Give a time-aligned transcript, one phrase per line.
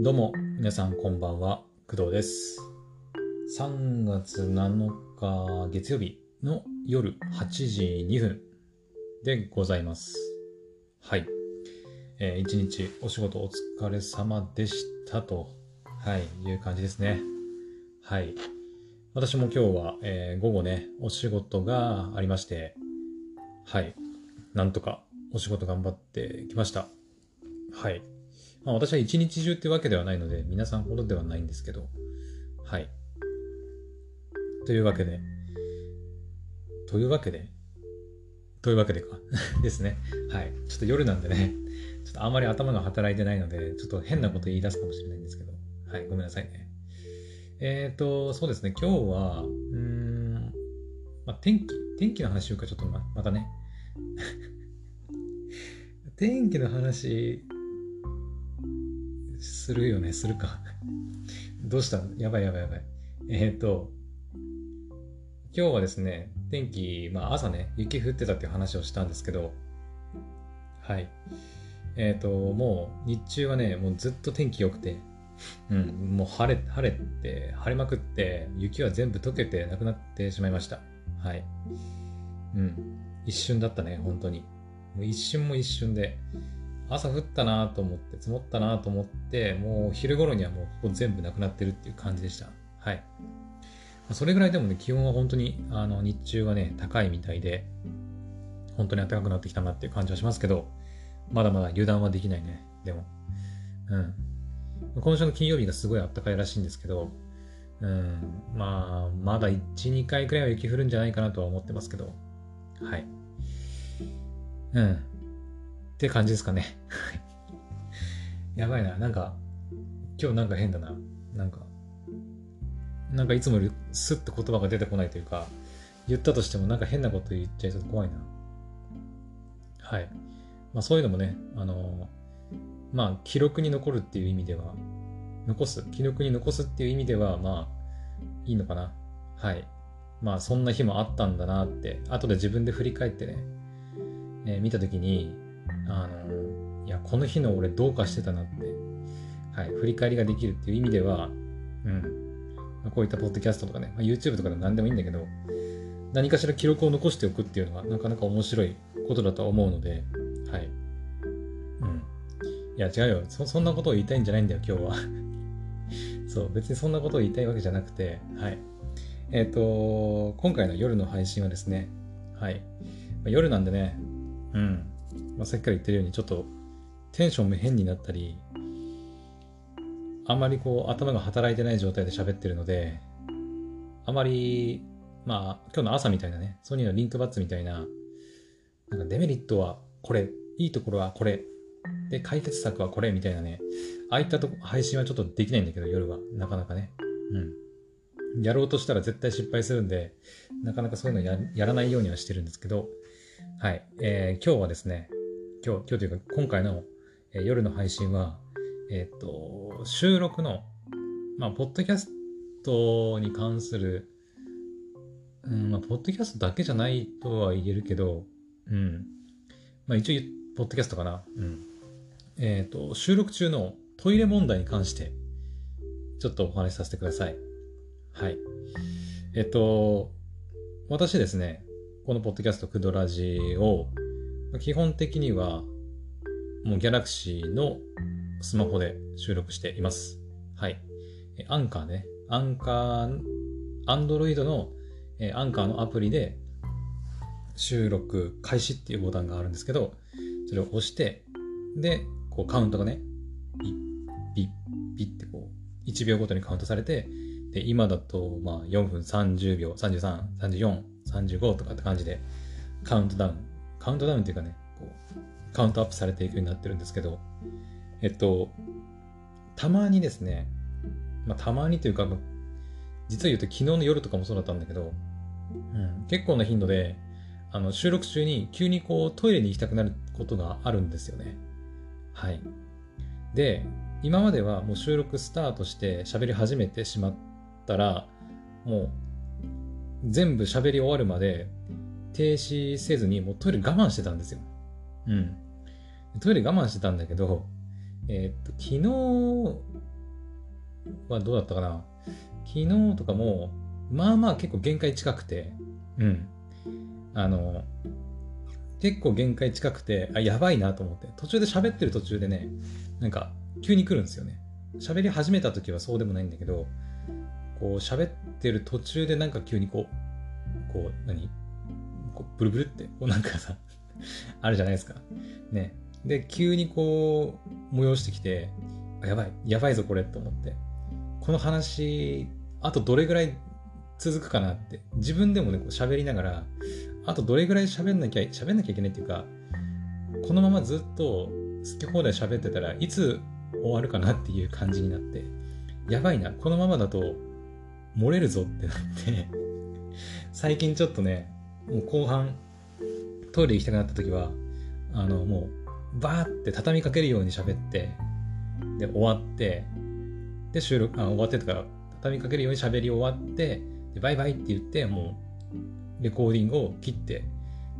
[0.00, 2.60] どうも、皆さんこんばんは、工藤です。
[3.58, 8.40] 3月7日月曜日の夜8時2分
[9.24, 10.16] でございます。
[11.02, 11.26] はい。
[12.20, 13.50] えー一日お仕事お
[13.80, 15.48] 疲れ様でしたと、
[16.04, 17.20] はい、いう感じですね。
[18.04, 18.36] はい。
[19.14, 22.76] 私も今日は、えー午後ね、お仕事がありまして、
[23.64, 23.96] はい。
[24.54, 25.02] なんとか
[25.32, 26.86] お仕事頑張ってきました。
[27.72, 28.00] はい。
[28.68, 31.88] まあ私は一日中ってわけではないので、皆さんほどではないんですけど、
[32.66, 32.90] はい。
[34.66, 35.20] というわけで、
[36.86, 37.48] というわけで、
[38.60, 39.18] というわけでか。
[39.62, 39.96] ですね。
[40.28, 40.52] はい。
[40.68, 41.54] ちょっと夜なんでね、
[42.04, 45.52] ちょっとあんまり頭が働いてないので、ちょっと変なこと言い出すかもしれないんですけど、
[45.86, 46.06] はい。
[46.06, 46.68] ごめんなさいね。
[47.60, 48.74] えっ、ー、と、そうですね。
[48.78, 50.52] 今日は、うん、
[51.24, 53.46] まあ、天気、天気の話をかちょっとままたね。
[56.16, 57.47] 天気の話、
[59.38, 60.60] するよね、するか。
[61.62, 61.98] どうした？
[61.98, 62.82] のやばいやばいやばい。
[63.30, 63.90] えっ、ー、と、
[65.52, 69.52] 今日はですね、天気、まあ朝ね、雪降ってたっていう話をしたんですけど、
[70.82, 71.08] はい。
[71.96, 74.96] えっ、ー、と、もう日中はね、もうずっと天気良くて、
[75.70, 80.80] うん、もう晴れ、晴れて、晴れまくって、雪は全部溶けてなくなってしまいました。
[81.18, 81.44] はい。
[82.54, 82.74] うん。
[83.26, 84.40] 一瞬だったね、本当に。
[84.94, 86.18] もう一瞬も一瞬で、
[86.90, 92.48] 朝降ったなと思って、積もったなと思って、もう昼頃にはもうほぼ全部なくなってるっていう感じでした。
[92.78, 93.02] はい。
[94.12, 97.66] それぐらいでもね、気温は本当に、あの、日中はね、高いみたいで、
[98.76, 100.68] 本当に暖かくなってきたなっていう感じはしますけど、
[101.30, 103.04] まだまだ油断はできないね、でも。
[103.90, 104.14] うん。
[105.00, 107.10] 今週の金曜日がすごい暖かいらしいんですけど、
[107.80, 112.12] うん、まあ、まだ1、2回くらいは雪降るんじゃないかなとは思ってますけど、
[112.80, 113.06] はい。
[114.72, 114.98] うん。
[115.98, 116.64] って感じですかね。
[118.54, 118.96] やばいな。
[118.98, 119.34] なんか、
[120.16, 120.94] 今日なんか変だな。
[121.34, 121.58] なんか、
[123.10, 125.48] なんかいつもよりスッと言葉が出てこないというか、
[126.06, 128.14] 言ったとしてもなんか変なこと言っちゃいそうで怖いな。
[129.80, 130.08] はい。
[130.72, 132.08] まあそういうのもね、あの、
[132.92, 134.74] まあ記録に残るっていう意味では、
[135.48, 138.94] 残す、記録に残すっていう意味では、まあ、いいのかな。
[139.36, 139.66] はい。
[140.22, 143.36] まあそんな日もあったんだなって、後で自分で振り返ってね、
[144.46, 145.47] えー見たときに、
[145.88, 148.50] あの、いや、この日の俺どうかしてたなって、
[149.52, 151.28] はい、振り返りができるっていう意味では、
[151.84, 152.02] うん、
[152.82, 155.26] まあこういったポッドキャストとかね、まあ、YouTube とかでも何でもいいんだけど、
[156.12, 158.76] 何かしら記録を残しておくっていうのがなかなか面白い
[159.06, 160.04] ことだとは思うので、
[160.50, 160.68] はい。
[161.80, 162.02] うん。
[162.76, 163.22] いや、違うよ。
[163.28, 164.94] そそんなことを言いたいんじゃないんだよ、今日は。
[166.28, 168.58] そう、別にそんなことを言いたいわけじゃなくて、はい。
[169.30, 171.88] えっ、と、今回の夜の配信はですね、
[172.38, 172.54] はい。
[172.54, 172.60] ま
[173.26, 173.98] あ夜なんでね、
[174.54, 174.86] うん。
[175.38, 176.44] まあ、さっきから言ってるように、ちょっと
[177.12, 178.36] テンションも変になったり、
[180.26, 183.00] あんまりこう頭が働いてない状態で喋ってるので、
[184.04, 184.82] あまり、
[185.24, 187.86] まあ今日の朝みたいなね、ソニーのリンクバッツみたいな、
[188.90, 190.28] なんかデメリットはこれ、
[190.58, 191.44] いいところはこれ、
[192.10, 193.60] で、解決策はこれみたいなね、
[194.10, 196.18] ああいったとこ配信はちょっとできないんだけど、夜は。
[196.34, 196.90] なかなかね。
[198.36, 198.42] うん。
[198.42, 200.14] やろうとしたら絶対失敗するんで、
[200.64, 202.88] なかなかそういうのややらないようにはしてるんですけど、
[203.60, 203.86] はい。
[204.00, 205.08] えー今日はですね、
[205.68, 206.82] 今日、今日というか今回の、
[207.34, 208.38] えー夜の配信は、
[208.90, 210.64] えーっと、収録の、
[211.38, 212.08] まあ、ポッドキャス
[212.64, 214.08] トに関する、
[215.42, 218.24] うん、まあ、ポッドキャストだけじゃないとは言えるけど、
[218.66, 219.04] うん。
[219.86, 220.22] まあ、一応、
[220.56, 221.22] ポッドキャストかな。
[221.36, 221.60] うん。
[222.38, 225.12] えーっと、収録中のトイレ問題に関して、
[226.18, 227.36] ちょっとお話しさせてください。
[228.14, 228.38] はい。
[229.36, 230.12] えっと、
[230.88, 231.62] 私ですね、
[232.06, 233.88] このポッドキャストクドラジを、
[234.60, 235.62] 基本的には、
[236.64, 237.76] もうギャラクシーの
[238.40, 240.20] スマホで収録しています。
[240.56, 240.80] はい。
[241.48, 242.06] アンカーね。
[242.28, 243.20] アンカー、
[243.86, 244.70] アンドロイドの
[245.34, 246.38] アンカーのアプリで
[247.56, 249.94] 収録開始っていうボタンがあるんですけど、
[250.48, 251.24] それを押して、
[251.76, 252.00] で、
[252.30, 253.00] こうカウントがね、
[253.60, 253.74] ピッ、
[254.34, 255.50] ピッ、ピッってこ
[255.86, 257.08] う、1秒ごとにカウントされて、
[257.50, 262.20] で、今だと、まあ、4分30秒、33、34、35とかって感じで、
[262.84, 263.47] カウントダウン、
[263.78, 267.18] カウントダウンっていうかね、こう、カウントアップされていくようになってるんですけど、
[268.02, 268.50] えっと、
[269.56, 270.46] たまにですね、
[271.26, 272.06] まあ、たまにというか、
[273.08, 274.92] 実は言うと昨日の夜とかもそうだったんだけど、
[275.74, 276.96] うん、結構な頻度で、
[277.50, 281.36] あの、収録中に急にこうトイレに行きたくなることがあるんですよね。
[282.12, 282.40] はい。
[283.34, 283.64] で、
[284.02, 287.14] 今まではもう収録スタートして喋り始めてしまっ
[287.66, 288.06] たら、
[288.64, 288.90] もう
[290.04, 291.48] 全部喋り終わるまで
[292.18, 294.40] 停止せずにもうトイレ我慢してたんですよ。
[295.06, 295.36] うん。
[296.18, 297.46] トイレ我慢してたんだけど、
[298.08, 298.88] えー、っと、昨日
[301.08, 301.84] はどうだったかな
[302.44, 303.52] 昨日とかも、
[303.92, 305.52] まあまあ結構限界近くて、
[305.98, 306.28] うん。
[307.14, 307.62] あの、
[308.80, 312.48] 結構限界近くて、あ、やばいなと思って、途中で喋ってる途中でね、
[312.98, 313.30] なんか
[313.62, 314.40] 急に来るんですよね。
[314.80, 316.66] 喋り始めた時はそうでもないんだけど、
[317.60, 318.10] こう喋っ
[318.40, 321.30] てる途中でなんか急にこう、こう何、
[322.18, 323.56] こうブルブルって、こうなんかさ
[324.42, 324.94] あるじゃないですか。
[325.52, 325.74] ね。
[326.04, 327.38] で、急にこ
[327.72, 328.50] う、催してきて、
[329.04, 330.54] やばい、やばいぞこれと思って。
[331.20, 332.28] この話、
[332.60, 333.36] あとどれぐらい
[333.98, 336.44] 続くかなって、自分でもね、こう喋りながら、
[337.06, 339.24] あとどれぐらい喋んなきゃ、喋んなきゃいけないっていうか、
[340.26, 341.28] このままずっと
[341.64, 343.20] 好き放題喋ってたらいつ
[343.52, 345.24] 終わるかなっていう感じになって、
[345.88, 347.14] やばいな、このままだと
[347.96, 349.28] 漏れるぞってなって
[350.32, 351.32] 最近ちょっとね、
[351.68, 352.34] もう後半、
[353.32, 354.30] トイレ行きたくなった時は、
[354.94, 355.48] あの、も
[355.94, 357.90] う、バーって畳みかけるように喋って、
[358.78, 359.64] で、終わって、
[360.52, 361.64] で、収録、あ、終わってとか、
[362.00, 363.60] 畳みかけるように喋り終わって、
[363.94, 365.18] で、バイバイって言って、も
[366.00, 367.24] う、レコーディングを切って、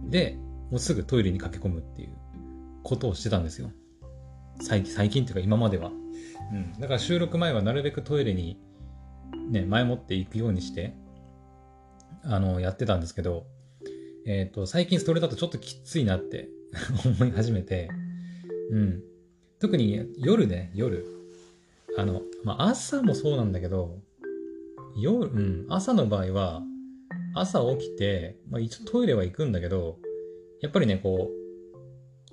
[0.09, 0.37] で、
[0.71, 2.11] もうすぐトイレに駆け込むっていう
[2.83, 3.71] ことをしてたんですよ。
[4.61, 5.91] 最近、最近っていうか今までは。
[6.53, 6.73] うん。
[6.79, 8.59] だから収録前はなるべくトイレに
[9.51, 10.95] ね、前もっていくようにして、
[12.23, 13.47] あの、やってたんですけど、
[14.27, 16.49] えっ、ー、と、最近それだとちょっときついなって
[17.05, 17.89] 思い始めて、
[18.71, 19.03] うん。
[19.59, 21.05] 特に夜ね、夜。
[21.97, 23.99] あの、まあ、朝もそうなんだけど、
[24.97, 26.63] 夜、うん、朝の場合は、
[27.35, 29.99] 朝起きて、まあ、一応トイレは行くんだけど、
[30.61, 31.31] やっぱりね、こ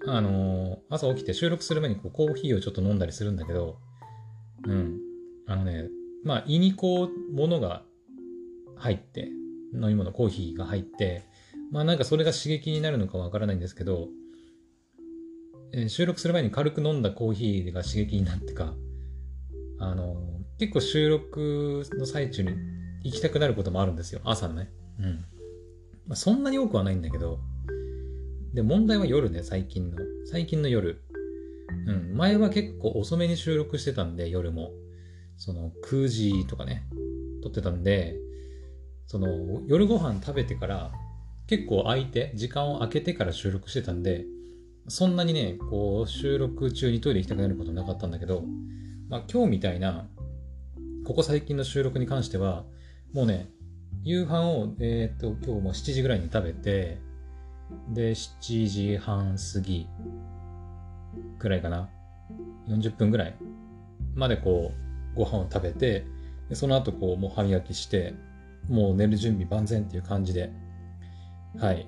[0.05, 3.79] う、あのー、朝起きて収録する前にこうコーヒーをちょっと飲んだりするんだけど、
[4.67, 4.99] うん。
[5.47, 5.89] あのね、
[6.23, 7.83] まあ、胃にこう、ものが
[8.75, 9.29] 入って、
[9.73, 11.23] 飲み物、コーヒーが入って、
[11.71, 14.07] まあなんかそれが刺激になるのかわからないんですけど、
[15.73, 18.73] えー、収録する前に軽く飲んだコーヒーが刺激になってか、
[19.79, 20.15] あの、
[20.57, 22.51] 結構収録の最中に
[23.03, 24.21] 行きたくなることもあるんですよ。
[24.23, 24.71] 朝のね。
[24.99, 25.25] うん。
[26.07, 27.39] まあ、そんなに多くはないんだけど、
[28.53, 29.97] で、問題は夜ね、最近の。
[30.25, 31.01] 最近の夜。
[31.87, 32.15] うん。
[32.15, 34.71] 前は結構遅めに収録してたんで、夜も。
[35.37, 36.87] その9時とかね、
[37.43, 38.15] 撮ってたんで、
[39.07, 40.91] その夜ご飯食べてから
[41.47, 44.25] 結構空いて、時間を空けてから収録してたんで、
[44.87, 48.43] そんなにね、こう収録中にトイレ行きたくなることなかったんだけど、
[49.09, 50.07] まあ今日みたいな、
[51.05, 52.65] ここ最近の収録に関しては、
[53.13, 53.49] もうね、
[54.03, 56.99] 夕飯を、えっ、と、今日も7時ぐらいに食べて、
[57.89, 59.87] で、7時半過ぎ
[61.39, 61.89] くらいかな。
[62.67, 63.35] 40分ぐらい
[64.15, 64.71] までこ
[65.13, 66.05] う、ご飯を食べて、
[66.49, 68.15] でその後こう、もう歯磨きして、
[68.67, 70.51] もう寝る準備万全っていう感じで、
[71.57, 71.87] はい。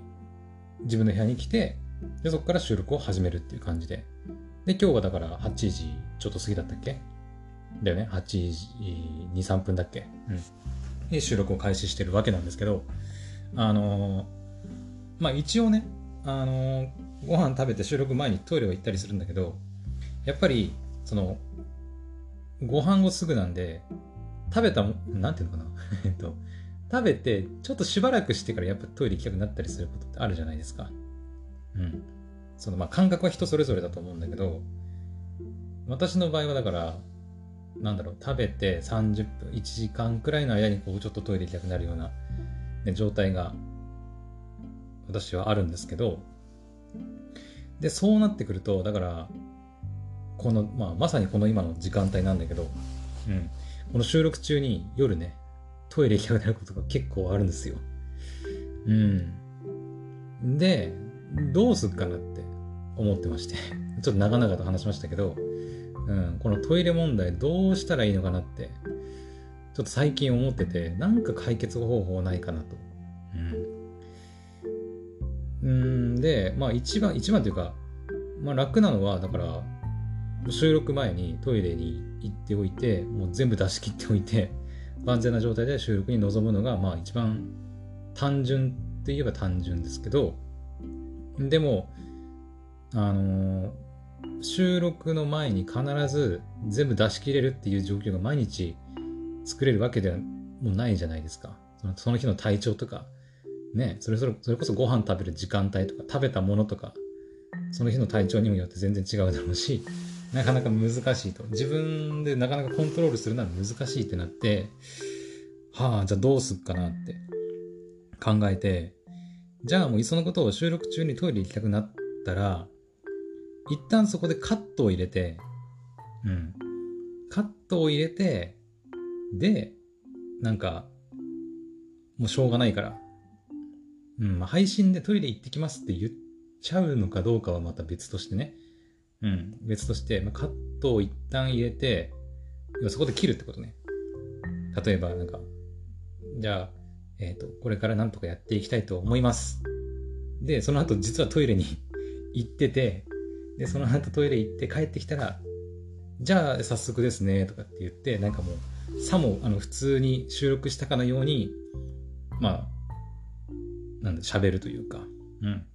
[0.81, 1.77] 自分の部屋に来て、
[2.23, 4.05] で、そこから収録を始めるっていう感じで。
[4.65, 6.99] で、今日はだから8時ちょっと過ぎだったっけ？
[7.83, 8.51] だよね？8時
[9.33, 10.05] 2、3分だっけ？
[10.29, 11.09] うん。
[11.09, 12.83] で、収録を開始してるわけなんですけど、
[13.55, 14.25] あのー、
[15.19, 15.85] まあ一応ね、
[16.25, 16.89] あのー、
[17.25, 19.55] ご飯食べて収録前にトイレは行ったりするんだけど、
[20.25, 20.73] やっぱり、
[21.05, 21.37] その、
[22.65, 23.81] ご飯後すぐなんで、
[24.53, 25.69] 食べたも、なんていうのかな？
[26.05, 26.35] えっと、
[26.91, 30.89] 食べて、ちょっとしばらくしてからやっぱトイレ行きたくなったりすることってあるじゃないですか。
[31.75, 32.03] うん。
[32.57, 34.61] その、まあ、感覚は人それぞれだと思うんだけど、
[35.87, 36.97] 私の場合はだから、
[37.81, 42.11] なんだろう、食べて30分、1時間くらいの間にこう、ちょっとトイレ行きたくなるような、
[42.85, 43.53] ね、状態が、
[45.07, 46.19] 私はあるんですけど、
[47.79, 49.29] で、そうなってくると、だから、
[50.37, 52.67] この、まあ、まさにこの今の時間帯なんだけど、
[53.27, 53.49] うん。
[53.91, 55.36] この収録中に夜ね、
[55.97, 57.75] トイレ行きたくなることが結構あるんですよ。
[58.85, 59.33] うん。
[60.59, 60.93] で、
[61.51, 62.41] どうすっかなって
[62.95, 63.55] 思ってまして
[64.03, 65.35] ちょっと長々と話しましたけど、
[66.07, 68.69] うん、このトイレ問題どうしたらいいのかなって、
[69.73, 72.75] ちょっと最近思ってて、なんか解決方法ないかなと。
[75.63, 76.13] うん。
[76.13, 77.73] んで、まあ一番、一番というか、
[78.43, 79.63] まあ楽なのは、だから、
[80.51, 84.51] 収録前にトイレに行っておいて、もう全部出し切っておいて、
[85.03, 87.47] 万全な状態で収録に臨むのが、まあ一番
[88.13, 88.69] 単純
[89.01, 90.35] って言えば単純ですけど、
[91.39, 91.89] でも、
[92.93, 98.75] あのー、収録の前に必ず全部出し切れるっていう状況が毎日
[99.45, 101.55] 作れるわけではもうないじゃないですか。
[101.79, 103.05] そのその日の体調とか、
[103.75, 106.93] ね、それそれそれこそご飯食べる時間帯とか、食べたものとか、
[107.71, 109.83] その日の体調にもよって全然違うだろうし、
[110.33, 111.43] なかなか難しいと。
[111.45, 114.69] 自分でなかなかコントロールするのは難しいってなって、
[115.73, 117.15] はあ、じゃあどうすっかなって
[118.19, 118.93] 考えて、
[119.63, 121.91] じゃあもういっそのことを収録中にトイレ行きたくなっ
[122.25, 122.67] たら、
[123.69, 125.37] 一旦そこでカットを入れて、
[126.25, 126.53] うん。
[127.29, 128.57] カットを入れて、
[129.33, 129.73] で、
[130.41, 130.87] なんか、
[132.17, 132.97] もうしょうがないから。
[134.19, 136.11] うん、配信でトイレ行ってきますって言っ
[136.61, 138.55] ちゃうのかどうかはまた別としてね。
[139.21, 142.13] うん、別として、まあ、カットを一旦入れて、
[142.89, 143.75] そこで切るってことね。
[144.85, 145.39] 例えば、なんか、
[146.39, 146.69] じゃあ、
[147.19, 149.63] えっ、ー、と、これからなんとかやっていきたいと思います。
[150.41, 151.65] で、その後実はトイレに
[152.33, 153.05] 行ってて、
[153.57, 155.41] で、その後トイレ行って帰ってきたら、
[156.21, 158.51] じゃあ早速ですね、とかって言って、なんかも
[158.95, 161.51] う、さも、あの、普通に収録したかのように、
[162.39, 162.67] まあ、
[164.01, 165.05] なんだ、喋るというか、
[165.41, 165.65] うん。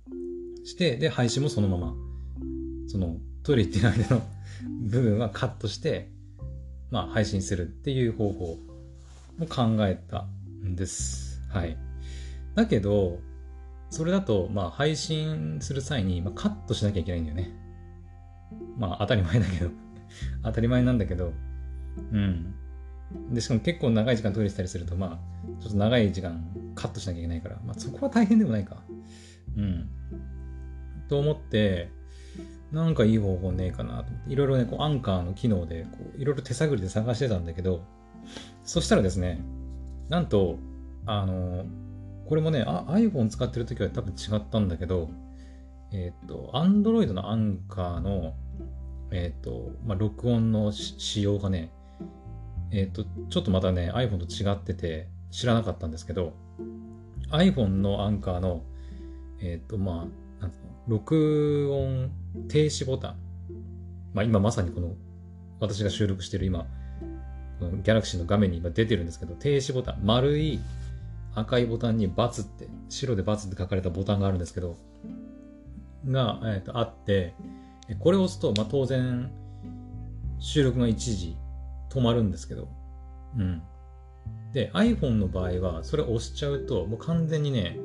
[0.65, 1.95] して、で、配信もそのまま、
[2.87, 4.23] その、トイレ行ってる間の
[4.83, 6.09] 部分はカットして、
[6.91, 8.59] まあ、配信するっていう方法
[9.39, 10.27] も考えた
[10.65, 11.41] んです。
[11.51, 11.77] はい。
[12.55, 13.19] だけど、
[13.91, 17.51] それだと、まあ、配信する際に、まあ、カットしなきゃいけないんだよね。
[18.79, 19.71] まあ、当たり前だけど
[20.45, 21.33] 当たり前なんだけど、
[22.13, 22.55] うん。
[23.33, 26.45] で、しかも結構長い時間トイレしたりすると、まあ、ちょっと長い時間
[26.75, 28.83] カットしなきゃいけないから、まあ、そこは大変でもないか。
[29.57, 29.89] うん。
[31.09, 31.91] と思って、
[32.73, 37.83] なんかいい方法ねえかなと、いろいろね、こう、アンカーの機能で、こう、いろいろ手探りで探してたんだけど、
[38.65, 39.41] そしたらですね、
[40.09, 40.57] なんと、
[41.05, 41.67] あの、
[42.27, 45.11] これもね、iPhone 使ってる時は多分違ったんだけど、
[45.93, 48.35] えっ、ー、と、Android のアンカーの、
[49.11, 51.71] えっ、ー、と、まあ、録音の仕様がね、
[52.71, 56.33] えっ、ー、と、ちょっとまたね、iPhone と違ってて、知らなかったんですけど、
[57.31, 58.63] iPhone のアンカーの、
[59.41, 60.53] えっ、と、まあ、なん
[60.89, 62.11] 録音
[62.49, 63.17] 停止ボタン。
[64.15, 64.95] まあ、今まさにこの、
[65.61, 66.67] 私が収録している今、
[67.61, 70.61] この Galaxy の画面に今出てるんですけど、停止ボタン、丸い
[71.35, 74.77] 赤いボタンにバツって、白でバツって書かれたボタンがあるんですけど、
[76.07, 77.35] が、えー、とあって、
[78.01, 79.31] これを押すと、まあ、当然、
[80.41, 81.37] 収録が一時
[81.91, 82.69] 止まるんですけど、
[83.37, 83.63] うん。
[84.53, 87.79] で、iPhone の場合は、それを押しちゃうと、もう完全にね、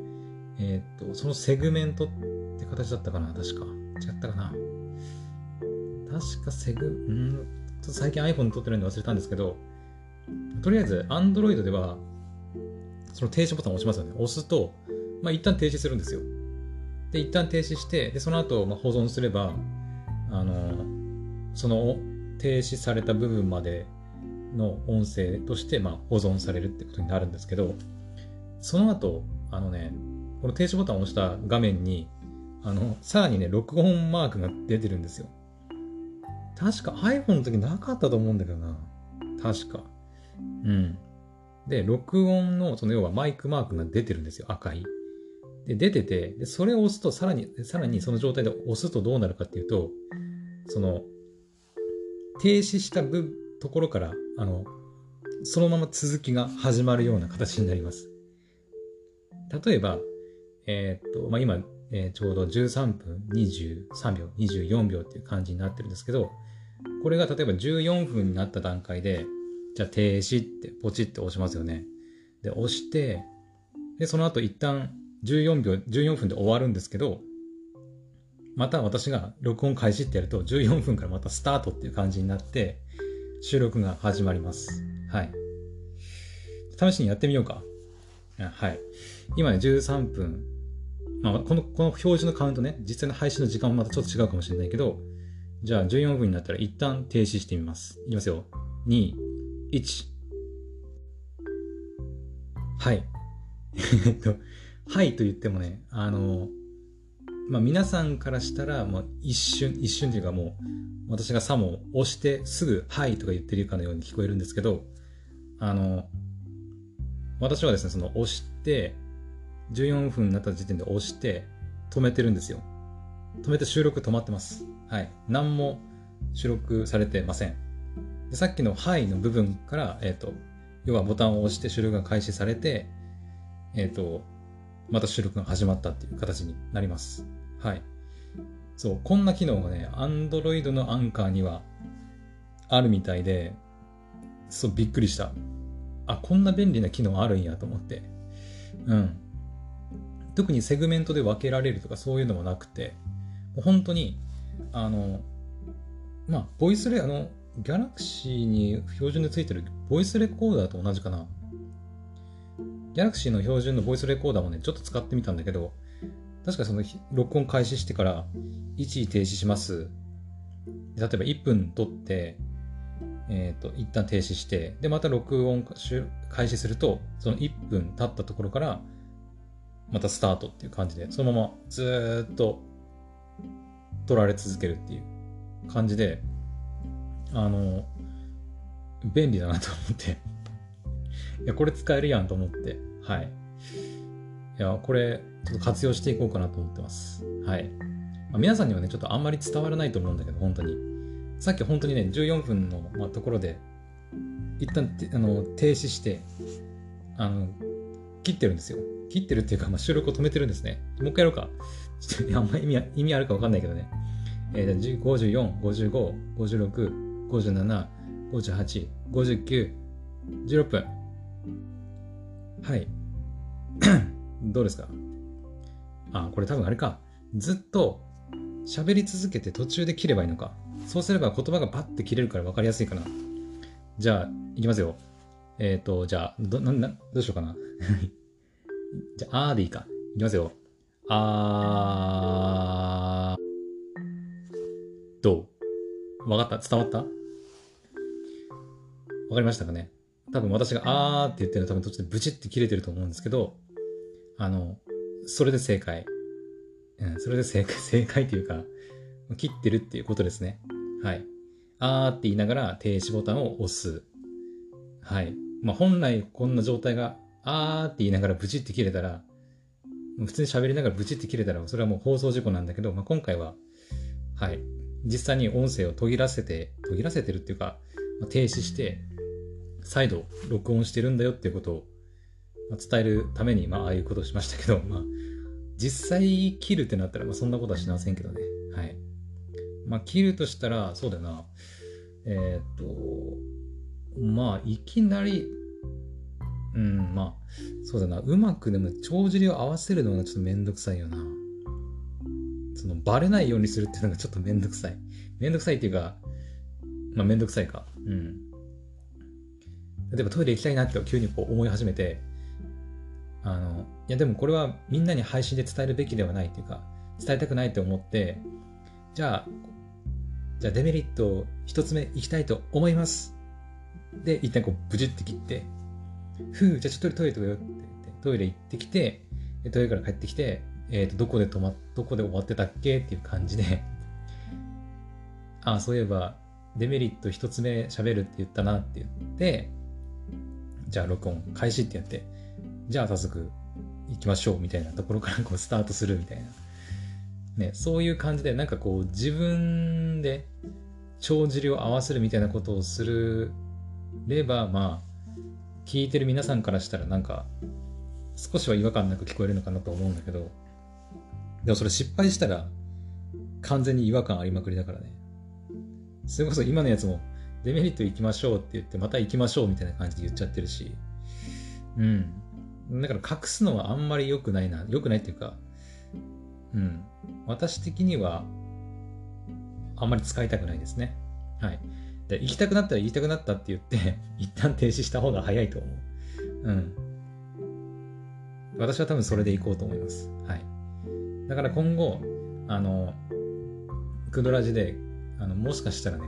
[0.59, 2.09] えっ、ー、と、そのセグメント
[2.57, 3.65] って形だったかな確か。
[3.65, 4.53] 違ったかな
[6.11, 9.55] 確かセグ、んちょっと最近 iPhone 撮ってるんで忘れたんですけど、
[10.61, 11.97] とりあえず Android では
[13.17, 14.11] その停止ボタンを押しますよね。
[14.13, 14.73] 押すと、
[15.23, 16.21] まあ、一旦停止するんですよ。
[17.11, 19.55] で、一旦停止して、で、その後、まあ、保存すれば、
[20.29, 20.85] あの、
[21.55, 21.97] その
[22.37, 23.87] 停止された部分まで
[24.55, 27.73] の音声として、まあ、保存されるってことになるんですけど、
[28.61, 29.91] その後、あのね、
[30.41, 32.07] この停止ボタンを押した画面に、
[32.67, 35.27] あの、さらにね、録音マークが出てるんですよ。
[36.57, 38.77] 確か iPhone の時なかったと思うんだけどな。
[39.41, 39.83] 確か。
[40.65, 40.97] うん。
[41.67, 44.83] で、録音の、その要はマイクマークが出てるんですよ、赤い。
[45.65, 49.89] で、出てて、でそれを押すと、さらに、さらにその状態で押すとどうなるかっていうと、
[50.65, 51.03] その、
[52.41, 53.01] 停止した、
[53.59, 54.65] ところから、あの、
[55.43, 58.09] そのまま続きが始まるような形になります。
[59.65, 59.97] 例えば、
[60.65, 66.32] えー、っと、まあ、今、えー、ちょうど13分23秒、24秒っていう感じになってるんですけど、
[67.03, 69.25] これが例えば14分になった段階で、
[69.75, 71.86] じゃあ停止ってポチって押しますよね。
[72.44, 73.24] で、押して、
[74.00, 74.91] で、その後一旦
[75.24, 77.22] 14秒、14分で終わるんですけど、
[78.56, 82.79] また私が録音開始ってやると14分からまたスタートっていう感じになって
[83.41, 84.84] 収録が始まります。
[85.12, 85.32] はい。
[86.79, 87.62] 試しにやってみようか。
[88.38, 88.79] はい。
[89.36, 90.56] 今ね、13分。
[91.21, 95.00] まあ、この、この表示のカウントね、実際の配信の時間もまたちょっと違うかもしれないけど、
[95.63, 98.00] じゃあ14分になったら一旦停止してみます。
[98.07, 98.45] いきますよ。
[98.88, 99.13] 2、
[99.71, 100.05] 1。
[102.79, 103.03] はい。
[104.05, 104.36] えっと、
[104.88, 106.50] はいと言ってもね、あの、
[107.50, 110.57] まあ、皆さんからしたら、もう一瞬、一瞬というかも
[111.07, 114.83] う、私がさも押してすぐ、はいとか言ってるかのように聞こえるんですけど、
[115.59, 116.07] あの、
[117.39, 118.95] 私はですね、その押して、
[119.74, 121.45] 14分になった時点で押して、
[121.89, 122.59] 止めてるんですよ。
[123.41, 124.65] 止めて収録止まってます。
[124.89, 125.09] はい。
[125.27, 125.79] 何も
[126.33, 127.55] 収録されてません。
[128.29, 130.33] でさっきの「はい」の部分から、えっ、ー、と、
[130.86, 132.88] 要はボタンを押して収録が開始されて、
[133.75, 134.24] えっ、ー、と、
[134.89, 137.27] また収録が始まったっていう形になります。
[137.59, 137.81] はい。
[138.75, 141.62] そう、こんな機能がね、Android のアンカーには
[142.69, 143.53] あるみたいで、
[144.50, 145.31] そう、びっくりした。
[146.05, 148.03] あ、こんな便利な機能あるんやと思って。
[148.86, 149.17] うん。
[150.38, 152.94] 特にセグメントで分けられるとかそういうのもなくて、
[153.56, 154.20] 本当に、
[154.72, 155.22] あの、
[156.27, 161.25] まあ、ボイスレあの、ギャラクシーに標準でついてるボイスレコーダーと同じかな。
[162.94, 165.74] ギャラクシーの標準のボイスレコーダーもね、ちょっと使ってみたんだけど、
[166.46, 168.27] 確かその録音開始してから
[168.75, 169.89] 一時停止します。
[170.98, 172.38] 例えば1分撮って、
[173.27, 175.65] えっ、と、一旦停止して、で、また録音
[176.29, 178.82] 開始すると、その1分経ったところから、
[179.91, 182.60] またスタートっていう感じで、そのままずっと
[184.06, 185.03] 取られ続けるっていう
[185.67, 186.22] 感じで、
[187.34, 187.86] あの、
[189.13, 190.17] 便利だなと思って
[191.44, 193.29] いや、これ使えるやんと思って、はい。
[194.60, 197.24] いや、これ、ちょっと活用していこうかなと思ってます。
[197.46, 197.70] はい。
[198.32, 200.75] まあ、皆さんにはね、ちょっとあんまり伝わらないと思うんだけど、本当に。
[201.39, 203.60] さっき本当にね、14分の、まあ、ところで、
[204.60, 206.22] 一旦あの停止して、
[207.17, 207.48] あの、
[208.24, 208.79] 切ってるんですよ。
[209.09, 210.81] 切ってるっていうか、まあ、収録を止めてるんですね。
[210.99, 211.49] もう一回やろうか。
[211.99, 213.89] ちょっと、あんま意味意味あるかわかんないけどね。
[214.53, 217.87] えー、54、55、56、57、
[218.31, 219.71] 58、59、
[220.47, 220.85] 16分。
[222.63, 222.87] はい。
[224.43, 224.87] どうですか？
[226.13, 226.99] あ、これ多分あれか。
[227.35, 228.01] ずっと
[228.65, 230.55] 喋り続けて途中で切ればいいのか。
[230.85, 233.01] そうすれば言葉がパッて切れるから分かりやすいかな。
[233.97, 234.95] じゃあ、いきますよ。
[235.59, 237.55] えっ、ー、と、じゃあ、ど、な、な、どうしようかな。
[239.17, 239.86] じゃあ、あーでいいか。
[240.15, 240.51] いきますよ。
[241.10, 243.41] あー。
[245.22, 245.48] ど
[246.25, 246.29] う？
[246.29, 246.70] わかった？
[246.70, 247.00] 伝わった？
[247.00, 247.10] わか
[249.39, 249.89] りましたかね？
[250.34, 253.56] 多分私があーって言ってるの多分途中でブチって切れてると思うんですけど、
[254.38, 254.77] あの、
[255.25, 256.06] それで正解。
[257.00, 258.63] うん、それで正解、 正解っていうか、
[259.38, 260.60] 切ってるっていうことですね。
[261.03, 261.25] はい。
[261.79, 264.03] あーって言いながら停止ボタンを押す。
[265.01, 265.34] はい。
[265.62, 267.17] まあ、本来こんな状態が、
[267.50, 269.22] あーって言いながらブチって切れたら、
[270.20, 273.56] 普通に喋りながらブチって切れたら、それはもう放送事故なんだけど、まあ、今回は、
[274.36, 274.60] はい。
[275.06, 277.77] 実際に音声を途切らせて、途切らせてるっていうか、
[278.20, 279.00] まあ、停止して、
[279.82, 281.84] 再度録音してるんだよっていうことを、
[282.70, 285.04] ま、伝えるために、まあ、ああいうことをしましたけど、 まあ、
[285.77, 288.42] 実際切るってなったら、まあ、そんなことはしませんけどね。
[288.74, 288.98] はい。
[289.86, 291.46] まあ、切るとしたら、そうだな。
[292.25, 295.48] えー、っと、まあ、いきなり、
[296.77, 297.33] うん、まあ、
[297.83, 298.20] そうだな。
[298.20, 301.18] うまくでも帳尻を合わせるのがちょっとめんどくさいよな。
[302.75, 304.98] その、バレないようにするっていうのがちょっとめんどくさい。
[305.40, 306.16] めんどくさいっていうか、
[307.16, 307.87] まあ、めんどくさいか。
[308.05, 308.51] うん。
[310.11, 312.22] 例えばトイレ行きたいなって急にこう思い始めて、
[313.44, 316.83] あの、いやでもこれはみんなに配信で伝えるべきではないっていうか、
[317.20, 318.37] 伝えたくないって思って、
[319.16, 319.48] じゃあ、
[320.59, 323.35] じゃあデメリットを一つ目いきたいと思います。
[324.24, 325.66] で、一旦こうブジって切って、
[326.51, 329.21] ふう、じゃあちょっとトイレとかよって言って、トイレ行ってきて、
[329.71, 333.81] トイレから帰ってきて、えっ、ー、と、どこで止ま、どこで終わってたっけっていう感じで、
[335.63, 336.37] ああ、そういえば、
[336.77, 339.69] デメリット一つ目喋るって言ったなって言って、
[340.89, 342.23] じゃあ録音開始ってやって、
[342.87, 343.50] じゃあ早速
[344.09, 346.47] 行きましょうみたいなところからこうスタートするみたいな。
[347.57, 350.45] ね、そういう感じでなんかこう自分で
[351.19, 353.51] 帳尻を合わせるみたいなことをする
[354.27, 355.17] れば、まあ、
[355.87, 357.45] 聞いてる皆さんからしたらなんか
[358.35, 360.51] 少しは違和感なく聞こえるのかなと思うんだけど、
[361.63, 362.67] でもそれ失敗したら
[363.61, 365.13] 完全に違和感ありまくりだからね。
[366.25, 367.21] それこそ今のやつも
[367.63, 370.91] デメリット行きましょうって言って、また行きましょうみたいな感じで言っちゃってるし、
[371.97, 372.33] うん。
[373.01, 374.85] だから隠すのはあんまり良くないな。
[374.89, 375.55] 良くないっていうか、
[376.73, 377.01] うん。
[377.47, 378.43] 私的には、
[379.95, 381.17] あんまり使いたくないですね。
[381.61, 381.79] はい。
[382.27, 385.92] で、行きたくなったら行きたくなったって言って、 一旦停止した方が早いと思う。
[386.63, 386.94] うん。
[388.77, 390.29] 私は多分それで行こうと思います。
[390.46, 390.61] はい。
[391.48, 392.22] だから今後、
[392.68, 393.13] あの、
[394.31, 394.96] クドラジで、
[395.40, 396.25] あの、もしかしたらね、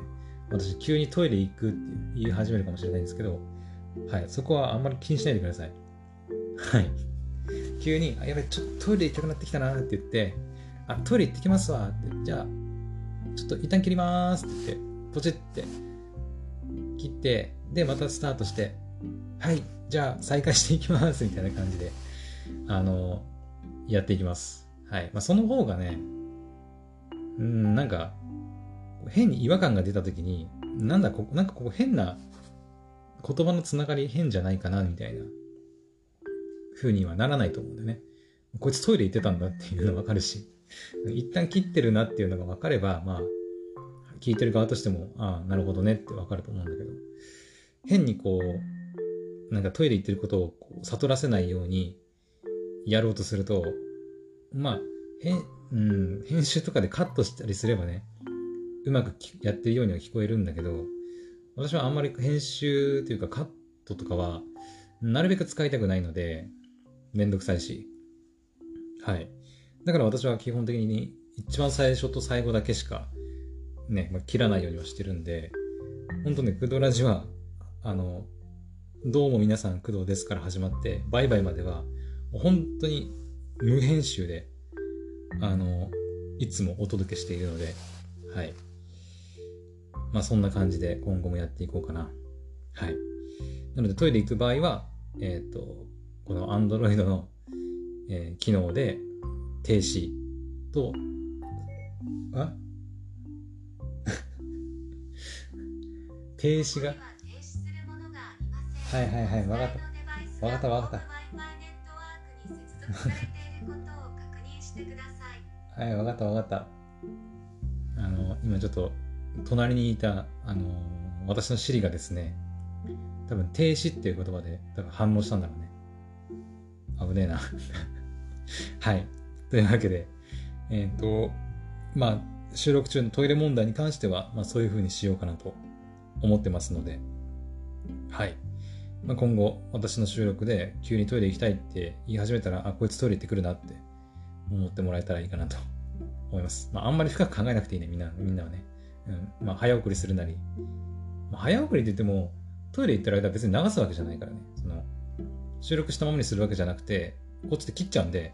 [0.49, 1.77] 私急にトイレ行くって
[2.15, 3.39] 言い始めるかもしれないんですけど、
[4.09, 5.71] はい、そこはあんまり気にしないでください。
[6.57, 6.89] はい。
[7.79, 10.33] 急に、あ、やべ、ちょっとトイレ行きたくなってきたなって言って、
[10.87, 12.45] あ、トイレ行ってきますわって、じゃあ、
[13.35, 15.63] ちょっと一旦切りますって言って、ポチって
[16.99, 18.75] 切って、で、またスタートして、
[19.39, 21.91] はい、じゃあ再開していきますみたいな感じで、
[22.67, 23.23] あの、
[23.87, 24.69] やっていきます。
[24.89, 25.09] はい。
[25.13, 25.97] まあ、その方がね、
[27.39, 28.13] うん、なんか、
[29.07, 32.17] 変に違和感が出た時に、なんだここ、なんかここ変な
[33.25, 35.23] 言葉のつながり変じゃないかな、みたいな
[36.75, 38.01] 風にはならないと思うんだよね。
[38.59, 40.49] こいつトイレ行ってたんだっていうのわかるし、
[41.07, 43.21] 一旦切ってるなっていうのが分かれば、まあ、
[44.19, 46.89] 聞いてる側としても、ああ、なるほどねってわかると思うんだけど、
[47.85, 50.53] 変にこう、なんかトイレ行ってることを
[50.83, 51.97] 悟らせないように
[52.85, 53.65] やろうとすると、
[54.53, 54.79] まあ、
[55.21, 58.03] 編、うん、編集とかでカットしたりすればね、
[58.85, 60.85] うまくやってるようには聞こえるんだけど、
[61.55, 63.47] 私はあんまり編集というかカッ
[63.85, 64.41] トとかは、
[65.01, 66.47] なるべく使いたくないので、
[67.13, 67.87] めんどくさいし。
[69.03, 69.29] はい。
[69.85, 73.07] だから私は基本的に一番最初と最後だけしか、
[73.89, 75.51] ね、まあ、切らないようにはしてるんで、
[76.23, 77.25] 本当ね、クドラジは、
[77.83, 78.25] あの、
[79.05, 81.83] どうも皆さん工藤ですから始まって、バイバイまでは、
[82.31, 83.11] 本当に
[83.57, 84.47] 無編集で、
[85.41, 85.89] あの、
[86.37, 87.73] いつもお届けしているので、
[88.33, 88.53] はい。
[90.13, 92.09] まあそんな感じで今後もやっていこうかな。
[92.73, 92.95] はい。
[93.75, 94.87] なのでトイレ行く場合は、
[95.19, 95.59] えっ、ー、と、
[96.25, 97.27] この Android の、
[98.09, 98.99] えー、機能で
[99.63, 100.11] 停止
[100.73, 100.93] と、
[102.33, 102.53] あ？
[106.39, 106.95] 停止が
[108.91, 109.69] はいはいはい、わかっ
[110.39, 110.45] た。
[110.45, 110.97] わかったわかった。
[115.83, 116.67] はい、わかったわかった。
[118.01, 118.91] あの、今ちょっと、
[119.47, 120.63] 隣にいた、あの、
[121.27, 122.33] 私のシリがですね、
[123.27, 125.69] 多分停止っていう言葉で多分反応したんだろうね。
[126.99, 127.39] 危ねえな
[128.81, 129.05] はい。
[129.51, 130.07] というわけで、
[130.71, 131.31] えっ、ー、と、
[131.93, 132.21] まあ、
[132.55, 135.53] 収録中のトイレ問題に関しては、まあそういう風にしようかなと
[136.21, 136.99] 思ってますので、
[138.11, 138.35] はい。
[139.03, 143.75] まあ、今後、私の収録で急にトイレ行きたいって言い始めたら、あ、こいつトイレ行ってくるなって
[144.51, 145.57] 思ってもらえたらいいかなと
[146.31, 146.69] 思います。
[146.73, 148.63] まあ、あんまり深く考えなくていいね、みんな、みんなはね。
[149.07, 149.11] う
[149.43, 149.47] ん。
[149.47, 150.35] まあ、早送りするなり。
[151.31, 152.31] まあ、早送りって言っても、
[152.71, 154.39] トイレ行ってる間は別に流すわけじゃないからね。
[154.55, 154.83] その、
[155.61, 157.17] 収録したままにするわけじゃなくて、
[157.49, 158.33] こっちで切っちゃうんで、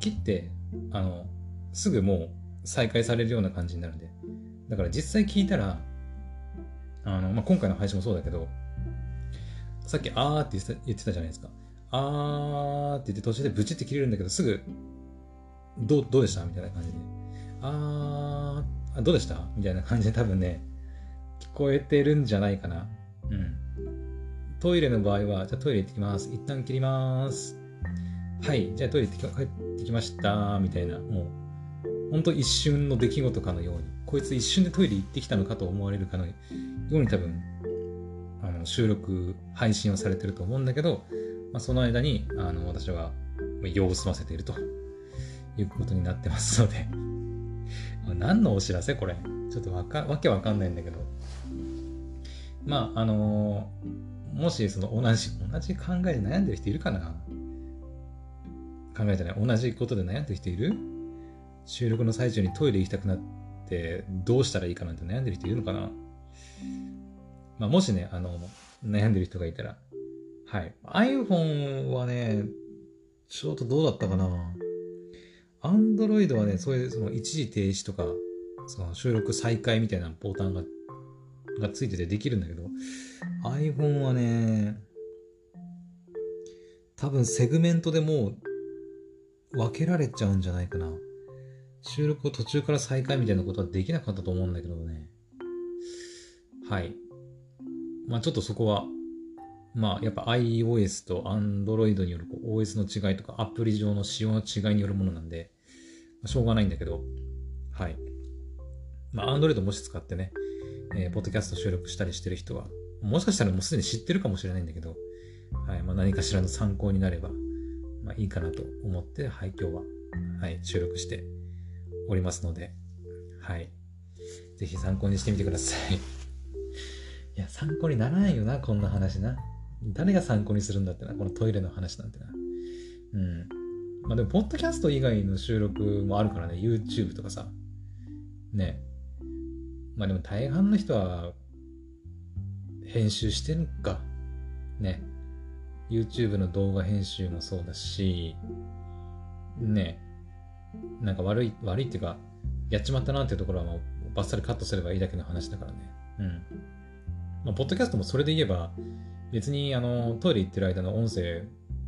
[0.00, 0.50] 切って、
[0.92, 1.26] あの、
[1.72, 2.30] すぐもう
[2.64, 4.10] 再開されるような感じになるんで。
[4.68, 5.78] だから実際聞いたら、
[7.06, 8.48] あの、まあ、今回の配信もそうだけど、
[9.86, 11.48] さっきあーって言ってたじゃないですか。
[11.92, 14.60] あーって言って途中でブチって切れるんだけど、すぐ、
[15.78, 16.44] どう、どうでした？
[16.44, 16.94] みたいな感じで。
[17.62, 19.46] あー、どうでした？
[19.56, 20.60] みたいな感じで多分ね、
[21.40, 22.88] 聞こえてるんじゃないかな。
[23.30, 23.54] うん。
[24.58, 26.30] トイレの場合は、じゃあトイレ行ってきます。
[26.32, 27.56] 一旦切ります。
[28.42, 29.46] はい、じゃあトイレ行って帰っ
[29.78, 30.58] てきました。
[30.60, 31.26] みたいな、もう、
[32.10, 36.26] ほんと一瞬の出来事かのように、こいつ一瞬でトイレ行ってきたのかと思われるかの
[36.90, 37.42] ように多分、
[38.42, 41.04] あの収録、配信をされてると思うんだけど、
[41.52, 43.12] まあ、その間にあの私は
[43.62, 44.54] 用を済ませていると
[45.56, 46.86] いうことになってますので
[48.14, 49.16] 何のお知らせこれ。
[49.50, 50.98] ちょっとわか、わけわかんないんだけど。
[52.64, 57.14] まあ、あのー、もしその同じ、同じ考えで悩んでる人いるかな？
[58.96, 59.46] 考えじゃない。
[59.46, 60.74] 同じことで悩んでる人いる？
[61.64, 63.18] 収録の最中にトイレ行きたくなっ
[63.68, 65.90] てどうしたらいいかなんて悩んでる人いるのかな？
[67.58, 68.40] まあ、もしね、あの、
[68.84, 69.78] 悩んでる人がいたら、
[70.46, 70.74] はい。
[70.84, 72.44] iPhone はね、
[73.28, 74.28] ちょっとどうだったかな
[75.62, 78.04] Android はね、そういうその一時停止とか、
[78.68, 80.62] その収録再開みたいなボタンが、
[81.60, 82.64] がついててできるんだけど、
[83.44, 84.80] iPhone はね、
[86.96, 88.28] 多分セグメントでも
[89.52, 90.92] う分けられちゃうんじゃないかな。
[91.82, 95.08] 収録を途中から再開みたいなことはできなかったと思うんだけどね。
[96.68, 96.94] はい。
[98.08, 98.84] まあちょっとそこは、
[99.74, 105.50] まあやっぱ iOS と Android による OS の違いとかアプリ上の仕様の違いによるものなんで、
[106.22, 107.02] まあ、しょうがないんだけど、
[107.72, 107.96] はい。
[109.12, 110.32] まあ Android もし使ってね、
[110.96, 112.66] えー、ポッドキャスト収録したりしてる人は、
[113.02, 114.96] もしかしたらもうすでに知ってるかもしれないんだけど、
[115.66, 115.82] はい。
[115.82, 117.30] まあ何かしらの参考になれば、
[118.02, 119.82] まあいいかなと思って、はい、今日は、
[120.40, 121.24] はい、収録して
[122.08, 122.72] おりますので、
[123.40, 123.70] はい。
[124.56, 126.25] ぜひ参考にしてみてください。
[127.56, 129.34] 参考にならないよな、こんな話な。
[129.82, 132.26] 誰が参考にするんだってな、このトイレの話なんてな。
[133.14, 133.48] うん。
[134.02, 137.48] まあでも、ポッドキャスト以外の収録もあるからね、YouTube とかさ。
[138.52, 138.78] ね。
[139.96, 141.32] まあでも大半の人は、
[142.84, 144.00] 編集してるか。
[144.78, 145.02] ね。
[145.88, 148.36] YouTube の動画編集もそうだし、
[149.58, 149.98] ね。
[151.00, 152.18] なんか悪い、悪いっていうか、
[152.68, 153.80] やっちまったなっていうところはもう
[154.14, 155.78] バッサリカットすればいいだけの話だからね。
[156.18, 156.75] うん。
[157.46, 158.72] まあ、ポッドキャストもそれで言えば、
[159.32, 161.44] 別にあのトイレ行ってる間の音声、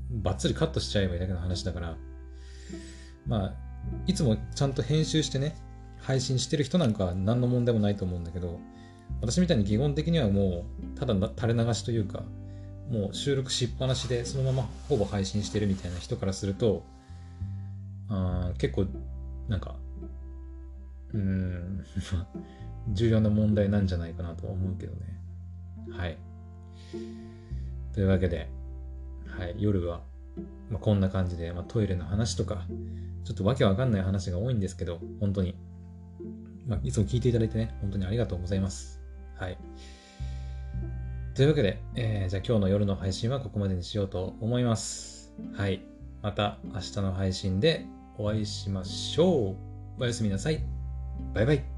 [0.08, 1.96] ばっつりカットしちゃえばいいだけの話だから、
[3.26, 3.54] まあ、
[4.06, 5.56] いつもちゃんと編集してね、
[6.00, 8.60] 配信してる人なんかは何の問題もないと思うんだけど、
[9.20, 12.22] 私みたいに基本的にはもう、ただ垂れ流しというか、
[12.88, 16.84] もう収録しっぱなしでそのままほぼ配信してるみたいな人からすると、
[18.08, 18.86] あ結構、
[19.48, 19.74] なんか、
[21.12, 21.84] うーん、
[22.94, 25.17] 重要な問題なんじゃないかなとは思うけどね。
[25.90, 26.18] はい。
[27.94, 28.48] というわけで、
[29.26, 30.02] はい、夜は、
[30.70, 32.66] まあ、こんな感じで、まあ、トイレの話とか、
[33.24, 35.54] ちょっとわけわかんない話が多いんですけど、本当に、
[36.66, 39.00] まあ、いつも聞いていただいてね、本当にありがとうございます。
[39.36, 39.58] はい。
[41.34, 45.32] というわけで、えー、じゃあ今日の夜の配信はここまでにしようと思います。
[45.54, 45.82] はい。
[46.20, 47.86] また明日の配信で
[48.18, 50.02] お会いしましょう。
[50.02, 50.64] おやすみなさい。
[51.34, 51.77] バイバイ。